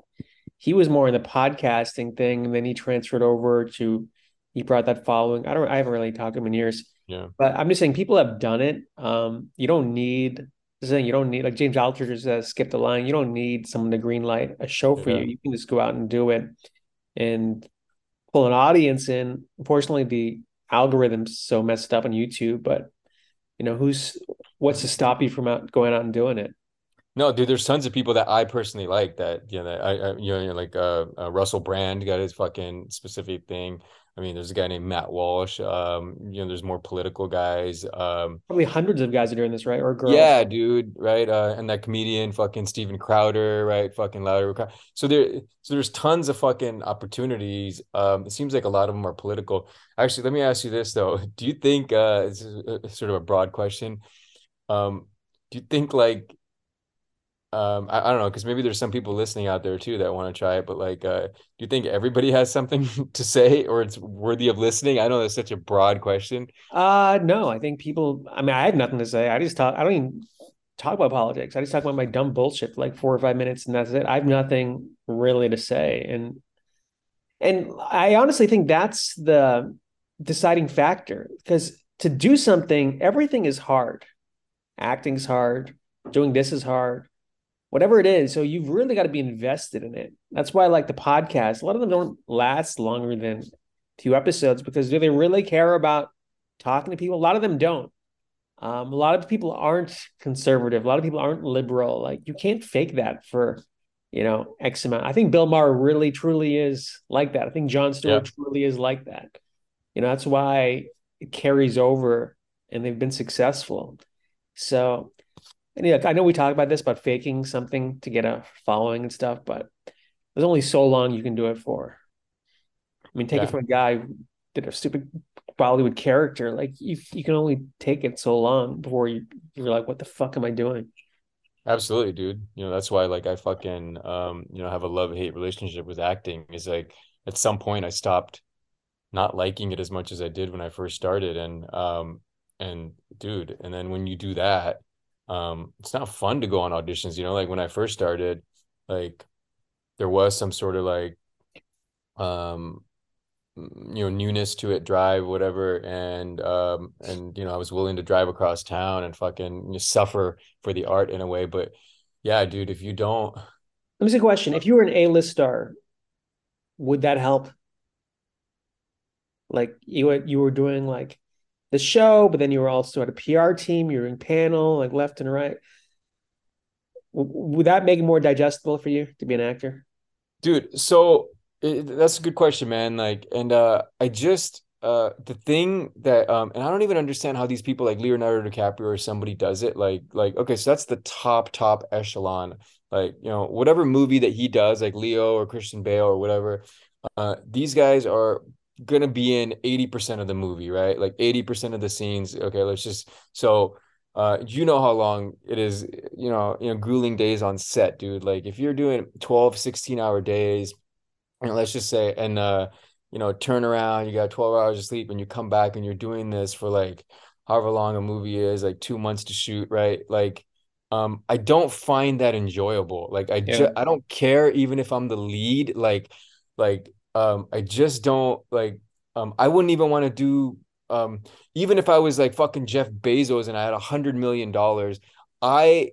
[0.59, 4.09] he was more in the podcasting thing, and then he transferred over to
[4.55, 5.47] he brought that following.
[5.47, 7.95] I don't I haven't really talked to him in years, yeah, but I'm just saying
[7.95, 8.83] people have done it.
[8.97, 10.47] Um, you don't need
[10.81, 13.07] this thing, you don't need like James Altucher says, skip the line.
[13.07, 15.19] You don't need someone to green light a show for Yeah.
[15.19, 15.27] you.
[15.27, 16.45] You can just go out and do it
[17.17, 17.67] and
[18.33, 19.45] pull an audience in.
[19.59, 22.91] Unfortunately, the algorithm's so messed up on YouTube, but
[23.59, 24.17] you know, who's
[24.59, 26.53] what's to stop you from out going out and doing it?
[27.17, 29.95] No, dude, there's tons of people that I personally like that, you know, that I,
[29.95, 33.81] I you know, like uh, uh Russell Brand got his fucking specific thing.
[34.19, 35.61] I mean, there's a guy named Matt Walsh.
[35.61, 37.85] Um, you know, there's more political guys.
[37.85, 39.81] Um, Probably hundreds of guys are doing this, right?
[39.81, 40.13] Or girls.
[40.13, 41.29] yeah, dude, right?
[41.29, 43.95] Uh, and that comedian, fucking Steven Crowder, right?
[43.95, 44.69] Fucking louder.
[44.95, 47.81] So there, so there's tons of fucking opportunities.
[47.95, 49.69] Um, it seems like a lot of them are political.
[49.97, 51.19] Actually, let me ask you this though.
[51.37, 54.01] Do you think uh, this is a, sort of a broad question?
[54.69, 55.07] Um,
[55.51, 56.37] do you think like
[57.53, 60.13] um I, I don't know because maybe there's some people listening out there too that
[60.13, 63.65] want to try it but like uh do you think everybody has something to say
[63.65, 67.59] or it's worthy of listening I know that's such a broad question Uh no, I
[67.59, 69.29] think people I mean I have nothing to say.
[69.29, 70.23] I just talk I don't even
[70.77, 71.57] talk about politics.
[71.57, 73.91] I just talk about my dumb bullshit for like four or five minutes and that's
[73.91, 74.07] it.
[74.07, 76.07] I have nothing really to say.
[76.09, 76.41] And
[77.41, 79.77] and I honestly think that's the
[80.21, 84.05] deciding factor because to do something, everything is hard.
[84.79, 85.77] Acting's hard,
[86.11, 87.09] doing this is hard,
[87.71, 88.33] whatever it is.
[88.33, 90.13] So you've really got to be invested in it.
[90.31, 91.63] That's why I like the podcast.
[91.63, 93.43] A lot of them don't last longer than
[93.99, 96.11] two episodes because do they really care about
[96.59, 97.17] talking to people?
[97.17, 97.93] A lot of them don't.
[98.61, 100.85] Um, a lot of people aren't conservative.
[100.85, 102.03] A lot of people aren't liberal.
[102.03, 103.63] Like you can't fake that for,
[104.11, 105.05] you know, X amount.
[105.05, 107.47] I think Bill Maher really truly is like that.
[107.47, 109.29] I think Jon Stewart truly is like that.
[109.95, 110.87] You know, that's why
[111.21, 112.37] it carries over
[112.71, 113.99] and they've been successful.
[114.55, 115.13] So,
[115.79, 119.05] and yeah, I know we talk about this about faking something to get a following
[119.05, 119.69] and stuff, but
[120.35, 121.99] there's only so long you can do it for.
[123.05, 123.45] I mean, take Yeah.
[123.45, 124.17] it from a guy who
[124.55, 125.11] did a stupid
[125.59, 126.53] Bollywood character.
[126.53, 130.05] Like you, you can only take it so long before you you're like, what the
[130.05, 130.89] fuck am I doing?
[131.67, 135.13] absolutely dude you know that's why like I fucking um you know have a love
[135.15, 136.93] hate relationship with acting is like
[137.27, 138.43] at some point I stopped
[139.13, 141.37] not liking it as much as I did when I first started.
[141.37, 142.21] And um
[142.61, 144.79] and dude, and then when you do that,
[145.29, 148.43] um, it's not fun to go on auditions, you know, like when I first started,
[148.89, 149.25] like
[149.99, 151.19] there was some sort of like
[152.17, 152.85] um
[153.57, 157.97] you know newness to it drive whatever and um and you know i was willing
[157.97, 161.73] to drive across town and fucking suffer for the art in a way but
[162.23, 163.37] yeah dude if you don't
[164.01, 164.55] let me see a question.
[164.55, 165.73] If you were an a-list star
[166.79, 167.51] would that help?
[169.51, 171.19] Like you you were doing like
[171.71, 174.79] the show but then you were also at a pr team you were in panel
[174.79, 175.57] like left and right
[177.13, 179.85] would that make it more digestible for you to be an actor
[180.43, 181.29] dude so
[181.61, 182.97] it, that's a good question, man.
[182.97, 187.37] Like, and uh, I just uh, the thing that um, and I don't even understand
[187.37, 189.77] how these people like Leonardo DiCaprio or somebody does it.
[189.77, 192.57] Like, like okay, so that's the top top echelon.
[192.91, 196.65] Like, you know, whatever movie that he does, like Leo or Christian Bale or whatever,
[197.17, 198.43] uh, these guys are
[198.85, 200.99] gonna be in 80% of the movie, right?
[200.99, 202.37] Like 80% of the scenes.
[202.37, 203.77] Okay, let's just so
[204.15, 205.87] uh, you know how long it is,
[206.17, 208.25] you know, you know, grueling days on set, dude.
[208.25, 210.75] Like if you're doing 12, 16 hour days,
[211.41, 212.69] and let's just say and uh
[213.11, 215.85] you know turn around you got 12 hours of sleep and you come back and
[215.85, 217.05] you're doing this for like
[217.47, 220.45] however long a movie is like two months to shoot right like
[220.91, 223.57] um i don't find that enjoyable like i yeah.
[223.57, 226.13] just i don't care even if i'm the lead like
[226.57, 226.89] like
[227.19, 228.79] um i just don't like
[229.17, 230.57] um i wouldn't even want to do
[230.91, 231.21] um
[231.55, 235.01] even if i was like fucking jeff bezos and i had a hundred million dollars
[235.43, 235.91] i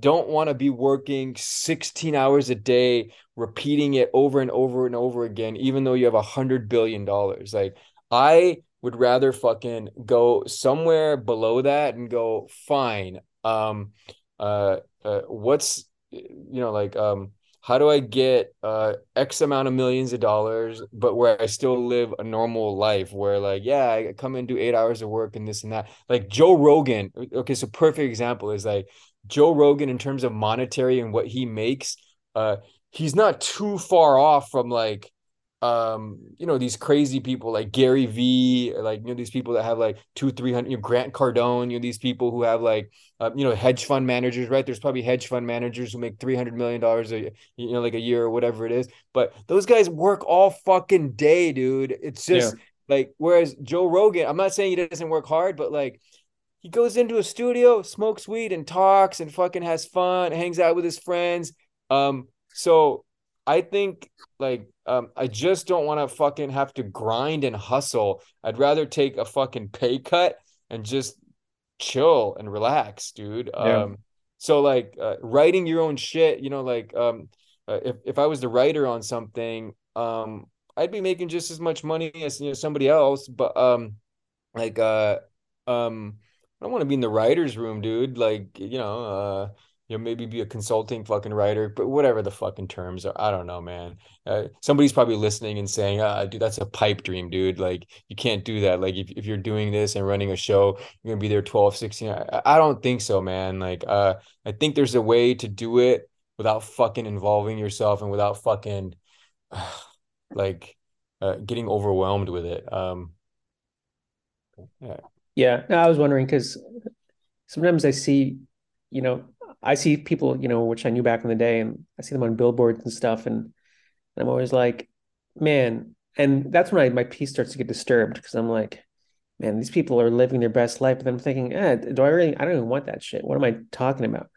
[0.00, 4.94] don't want to be working 16 hours a day repeating it over and over and
[4.94, 7.54] over again even though you have a hundred billion dollars.
[7.54, 7.76] Like
[8.10, 13.92] i would rather fucking go somewhere below that and go fine um
[14.38, 17.32] uh, uh what's you know like um
[17.68, 21.86] how do i get uh x amount of millions of dollars but where i still
[21.86, 25.36] live a normal life where like yeah i come and do eight hours of work
[25.36, 25.88] and this and that.
[26.08, 28.86] Like joe rogan okay so perfect example is like
[29.28, 31.96] Joe Rogan in terms of monetary and what he makes,
[32.34, 32.56] uh,
[32.90, 35.10] he's not too far off from like
[35.60, 39.64] um you know these crazy people like Gary Vee like you know these people that
[39.64, 42.62] have like two three hundred you know Grant Cardone you know these people who have
[42.62, 46.20] like uh, you know hedge fund managers right there's probably hedge fund managers who make
[46.20, 49.66] 300 million dollars a you know like a year or whatever it is but those
[49.66, 52.62] guys work all fucking day dude it's just yeah.
[52.88, 56.00] like whereas Joe Rogan I'm not saying he doesn't work hard but like
[56.60, 60.74] he goes into a studio, smokes weed, and talks and fucking has fun, hangs out
[60.74, 61.52] with his friends.
[61.88, 63.04] Um, so
[63.48, 68.22] I think like um, I just don't want to fucking have to grind and hustle.
[68.44, 70.36] I'd rather take a fucking pay cut
[70.68, 71.16] and just
[71.78, 73.50] chill and relax, dude.
[73.54, 73.84] Yeah.
[73.84, 73.96] Um,
[74.36, 77.30] so like uh, writing your own shit, you know, like um,
[77.66, 80.44] uh, if if I was the writer on something, um,
[80.76, 83.94] I'd be making just as much money as you know somebody else, but um,
[84.54, 85.20] like uh,
[85.66, 86.18] um
[86.60, 88.18] I don't want to be in the writer's room, dude.
[88.18, 89.48] Like, you know, uh,
[89.88, 93.30] you know, maybe be a consulting fucking writer, but whatever the fucking terms are, I
[93.30, 93.96] don't know, man.
[94.26, 97.58] Uh, somebody's probably listening and saying, ah, dude, that's a pipe dream, dude.
[97.58, 98.80] Like, you can't do that.
[98.80, 101.76] Like, if, if you're doing this and running a show, you're gonna be there 12,
[101.76, 102.10] 16.
[102.10, 103.60] I, I don't think so, man.
[103.60, 108.10] Like, uh, I think there's a way to do it without fucking involving yourself and
[108.10, 108.94] without fucking,
[109.50, 109.72] uh,
[110.30, 110.76] like,
[111.46, 112.70] getting overwhelmed with it.
[112.70, 113.12] Um,
[114.80, 114.96] yeah.
[115.34, 116.60] Yeah, no, I was wondering because
[117.46, 118.38] sometimes I see,
[118.90, 119.24] you know,
[119.62, 122.14] I see people, you know, which I knew back in the day, and I see
[122.14, 123.52] them on billboards and stuff, and
[124.16, 124.88] I'm always like,
[125.36, 128.82] man, and that's when I my peace starts to get disturbed because I'm like,
[129.38, 132.08] man, these people are living their best life, but then I'm thinking, eh, do I
[132.08, 132.36] really?
[132.36, 133.24] I don't even want that shit.
[133.24, 134.28] What am I talking about?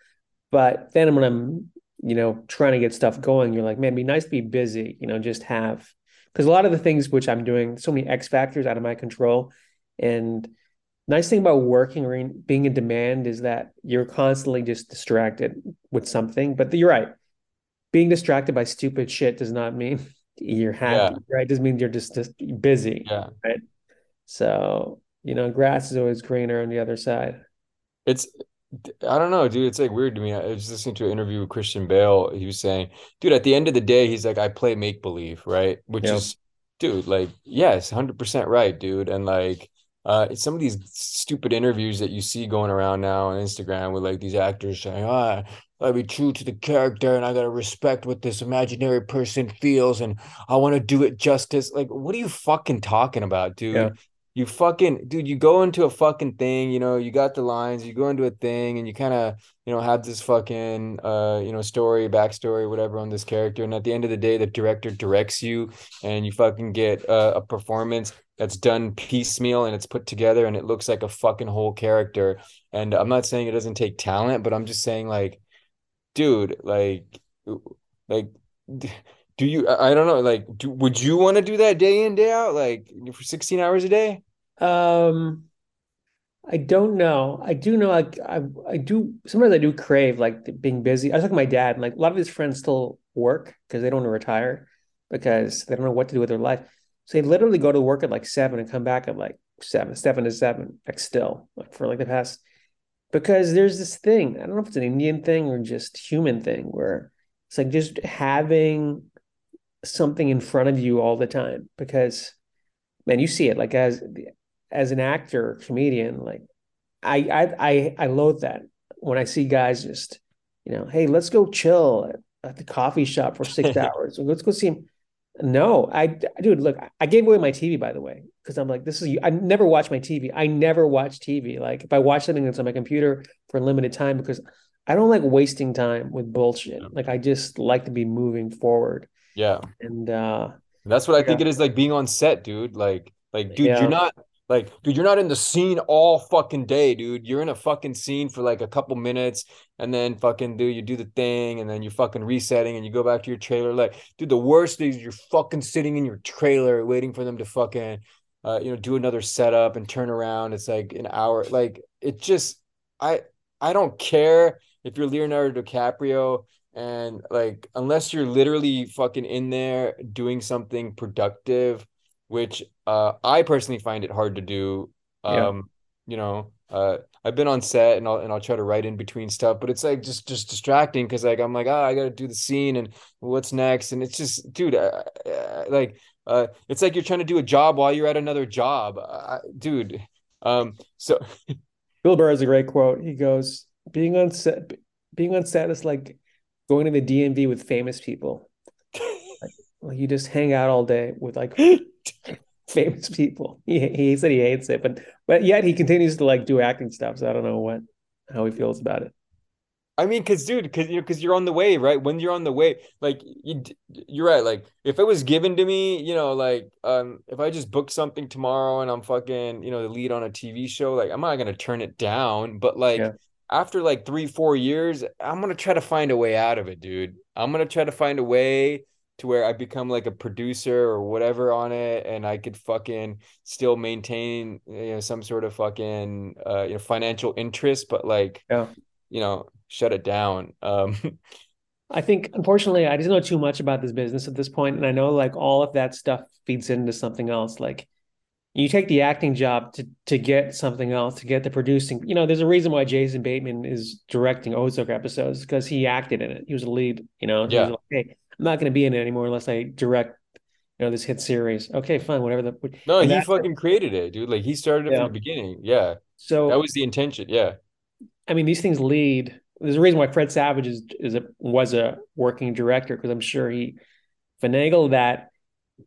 [0.52, 1.72] But then when I'm,
[2.04, 4.98] you know, trying to get stuff going, you're like, man, be nice to be busy,
[5.00, 5.88] you know, just have
[6.34, 8.84] because a lot of the things which I'm doing, so many X factors out of
[8.84, 9.52] my control,
[10.00, 10.48] and
[11.08, 15.62] nice thing about working or being in demand is that you're constantly just distracted
[15.92, 16.56] with something.
[16.56, 17.10] But you're right.
[17.92, 20.06] Being distracted by stupid shit does not mean
[20.38, 21.36] you're happy, yeah.
[21.36, 21.44] right?
[21.44, 23.06] It doesn't mean you're just, just busy.
[23.10, 23.28] Yeah.
[23.44, 23.60] Right.
[24.26, 27.42] So, you know, grass is always greener on the other side.
[28.06, 28.28] It's
[29.08, 29.68] I don't know, dude.
[29.68, 30.34] It's like weird to me.
[30.34, 32.32] I was listening to an interview with Christian Bale.
[32.32, 35.02] He was saying, dude, at the end of the day, he's like, I play make
[35.02, 35.80] believe, right?
[35.88, 36.16] Which yep.
[36.16, 36.38] is,
[36.80, 39.10] dude, like, yes, 100% right, dude.
[39.10, 39.70] And like,
[40.04, 43.94] uh, it's some of these stupid interviews that you see going around now on Instagram
[43.94, 45.44] with like these actors saying, "Ah,
[45.80, 49.50] oh, I be true to the character, and I gotta respect what this imaginary person
[49.50, 53.56] feels, and I want to do it justice." Like, what are you fucking talking about,
[53.56, 53.76] dude?
[53.76, 53.90] Yeah.
[54.34, 57.86] you fucking dude, you go into a fucking thing, you know, you got the lines,
[57.86, 59.36] you go into a thing and you kind of,
[59.66, 63.64] you know, have this fucking uh, you know, story, backstory, whatever on this character.
[63.64, 65.70] And at the end of the day, the director directs you
[66.02, 70.58] and you fucking get uh, a performance that's done piecemeal and it's put together and
[70.58, 72.40] it looks like a fucking whole character.
[72.74, 75.40] And I'm not saying it doesn't take talent, but I'm just saying like,
[76.16, 77.06] dude, like
[78.10, 78.30] like
[79.38, 82.16] do you i don't know like do, would you want to do that day in
[82.16, 84.24] day out like for 16 hours a day?
[84.58, 85.44] Um
[86.52, 87.40] i don't know.
[87.44, 91.14] I do know like i i do sometimes i do crave like being busy.
[91.14, 93.84] I was like my dad and like a lot of his friends still work because
[93.84, 94.68] they don't want to retire
[95.12, 96.62] because they don't know what to do with their life
[97.12, 99.96] so they literally go to work at like seven and come back at like seven
[99.96, 102.40] seven to seven like still like for like the past
[103.12, 106.42] because there's this thing i don't know if it's an indian thing or just human
[106.42, 107.12] thing where
[107.50, 109.04] it's like just having
[109.84, 112.34] something in front of you all the time because
[113.06, 114.02] man you see it like as
[114.72, 116.44] as an actor comedian like
[117.04, 118.62] I I I, I loathe that.
[118.98, 120.20] When I see guys just
[120.66, 124.20] you know hey let's go chill at, at the coffee shop for six hours.
[124.22, 124.86] Let's go see him
[125.42, 126.08] no I
[126.42, 129.18] dude look I gave away my TV by the way because I'm like this is
[129.24, 132.60] I never watch my TV I never watch TV like if I watch something that's
[132.60, 134.42] on my computer for a limited time because
[134.86, 139.08] I don't like wasting time with bullshit like I just like to be moving forward
[139.36, 139.60] yeah.
[139.80, 140.50] And uh
[140.86, 142.76] that's what I think it is like being on set, dude.
[142.76, 143.82] Like, like, dude, yeah.
[143.82, 144.16] you're not
[144.52, 147.26] like, dude, you're not in the scene all fucking day, dude.
[147.26, 149.46] You're in a fucking scene for like a couple minutes,
[149.80, 152.92] and then fucking do you do the thing, and then you're fucking resetting, and you
[152.92, 153.74] go back to your trailer.
[153.74, 157.46] Like, dude, the worst is you're fucking sitting in your trailer waiting for them to
[157.46, 158.00] fucking,
[158.44, 160.54] uh, you know, do another setup and turn around.
[160.54, 161.46] It's like an hour.
[161.50, 162.62] Like, it just,
[163.00, 163.22] I,
[163.60, 169.96] I don't care if you're Leonardo DiCaprio and like, unless you're literally fucking in there
[170.14, 171.86] doing something productive,
[172.32, 174.90] which uh, I personally find it hard to do.
[175.24, 175.62] Um, yeah.
[176.08, 178.96] you know, uh, I've been on set and I'll and I'll try to write in
[178.98, 182.04] between stuff, but it's like just just distracting because like I'm like, oh, I got
[182.04, 186.48] to do the scene and what's next, and it's just, dude, uh, uh, like, uh,
[186.70, 188.98] it's like you're trying to do a job while you're at another job,
[189.58, 190.02] dude.
[190.42, 191.20] Um, so
[192.04, 193.02] Bill Burr has a great quote.
[193.02, 194.72] He goes, "Being on set,
[195.14, 196.18] being on set is like
[196.72, 198.50] going to the DMV with famous people.
[199.82, 201.54] like, you just hang out all day with like
[202.68, 203.62] famous people.
[203.66, 206.92] He, he said he hates it, but but yet he continues to like do acting
[206.92, 207.18] stuff.
[207.18, 207.82] So I don't know what
[208.34, 209.14] how he feels about it.
[209.98, 212.02] I mean, cause dude, cause you know, cause you're on the way, right?
[212.02, 213.62] When you're on the way, like you,
[214.08, 214.44] you're right.
[214.44, 217.92] Like if it was given to me, you know, like um, if I just booked
[217.92, 221.22] something tomorrow and I'm fucking, you know, the lead on a TV show, like I'm
[221.22, 222.58] not gonna turn it down.
[222.60, 223.12] But like, yeah
[223.52, 226.80] after like three, four years, I'm gonna try to find a way out of it,
[226.80, 227.16] dude.
[227.36, 228.86] I'm gonna try to find a way
[229.22, 233.20] to where I become like a producer or whatever on it, and I could fucking
[233.44, 238.44] still maintain you know some sort of fucking uh, you know financial interest, but like
[238.50, 238.68] yeah.
[239.10, 240.54] you know shut it down.
[240.62, 240.96] Um,
[241.90, 244.86] I think unfortunately I just know too much about this business at this point, and
[244.86, 247.88] I know like all of that stuff feeds into something else, like
[248.54, 252.16] you take the acting job to to get something else to get the producing you
[252.16, 256.32] know there's a reason why jason bateman is directing ozark episodes because he acted in
[256.32, 257.68] it he was a lead you know yeah.
[257.68, 260.18] Like, hey i'm not going to be in it anymore unless i direct
[260.82, 261.72] you know this hit series.
[261.72, 264.30] Okay fine whatever the no he fucking created it dude.
[264.30, 265.04] Like he started it yeah.
[265.04, 265.60] from the beginning.
[265.62, 265.96] Yeah.
[266.18, 267.54] So that was the intention yeah.
[268.28, 269.40] I mean these things lead.
[269.60, 273.22] There's a reason why fred savage is, is a was a working director because i'm
[273.22, 273.76] sure he
[274.42, 275.30] finagled that.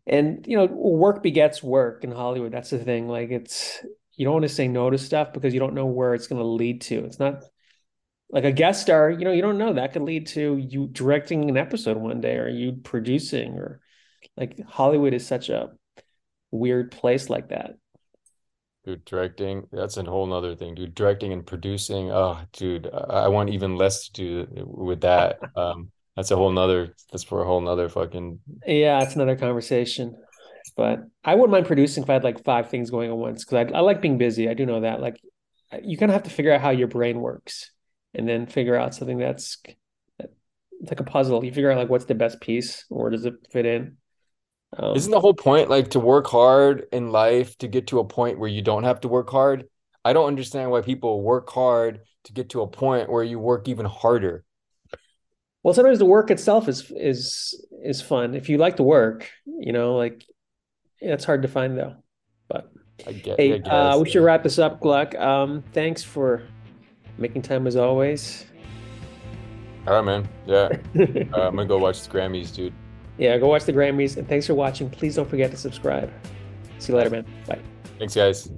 [0.06, 2.52] And you know work begets work in hollywood.
[2.52, 3.08] That's the thing.
[3.08, 3.84] Like it's
[4.16, 6.40] you don't want to say no to stuff because you don't know where it's going
[6.40, 7.04] to lead to.
[7.04, 7.42] It's not
[8.30, 11.48] like a guest star you know you don't know that could lead to you directing
[11.48, 13.80] an episode one day or you producing or
[14.36, 15.70] like hollywood is such a
[16.54, 17.74] weird place like that.
[18.84, 20.74] Dude directing that's a whole nother thing.
[20.74, 25.38] Dude directing and producing oh dude i want even less to do with that.
[25.56, 30.14] Um that's a whole nother that's for a whole nother fucking yeah it's another conversation.
[30.76, 33.72] But i wouldn't mind producing if i had like five things going at once because
[33.72, 34.48] I, I like being busy.
[34.48, 35.00] I do know that.
[35.00, 35.20] Like
[35.82, 37.70] you kind of have to figure out how your brain works
[38.14, 39.58] and then figure out something that's
[40.18, 43.34] it's like a puzzle you figure out like what's the best piece or does it
[43.50, 43.96] fit in
[44.76, 48.04] um, isn't the whole point like to work hard in life to get to a
[48.04, 49.64] point where you don't have to work hard
[50.04, 53.68] i don't understand why people work hard to get to a point where you work
[53.68, 54.44] even harder
[55.64, 58.34] well, sometimes the work itself is is is fun.
[58.34, 60.22] If you like to work, you know, like
[61.00, 61.96] it's hard to find though.
[62.48, 62.70] But
[63.06, 65.14] I get, hey, I guess, uh, we should wrap this up, Gluck.
[65.14, 66.42] Um, thanks for
[67.18, 68.46] making time as always.
[69.86, 70.28] All right, man.
[70.46, 70.68] Yeah,
[71.34, 72.72] uh, I'm gonna go watch the Grammys, dude.
[73.18, 74.90] Yeah, go watch the Grammys, and thanks for watching.
[74.90, 76.12] Please don't forget to subscribe.
[76.78, 77.26] See you later, man.
[77.46, 77.60] Bye.
[77.98, 78.50] Thanks, guys.